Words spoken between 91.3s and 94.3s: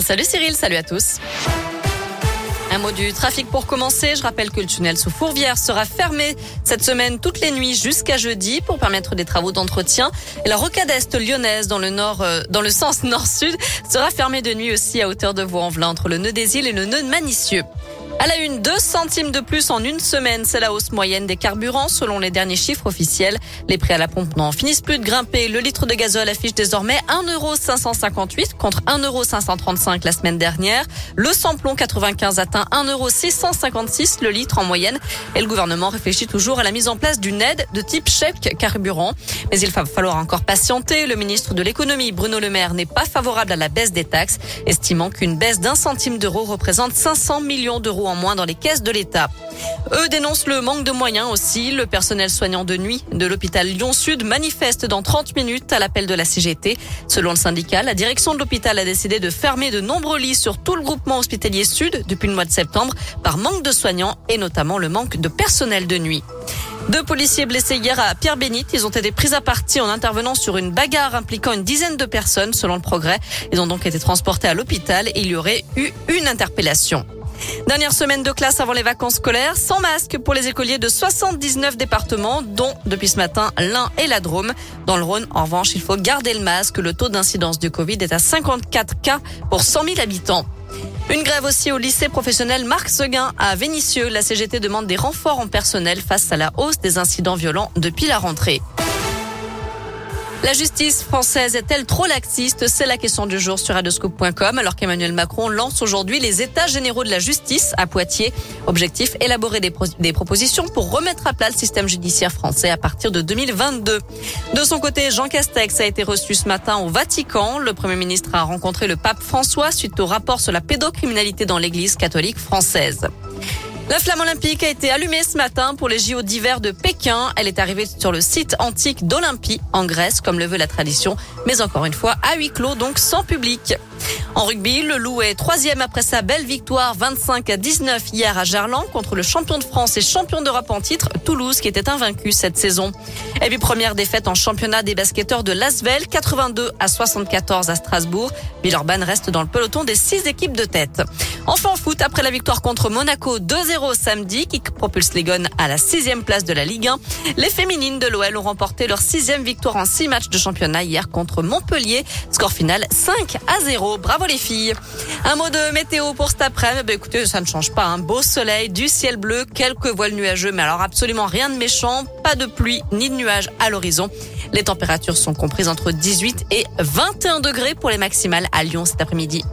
aussi au lycée professionnel Marc Seguin à Vénissieux. La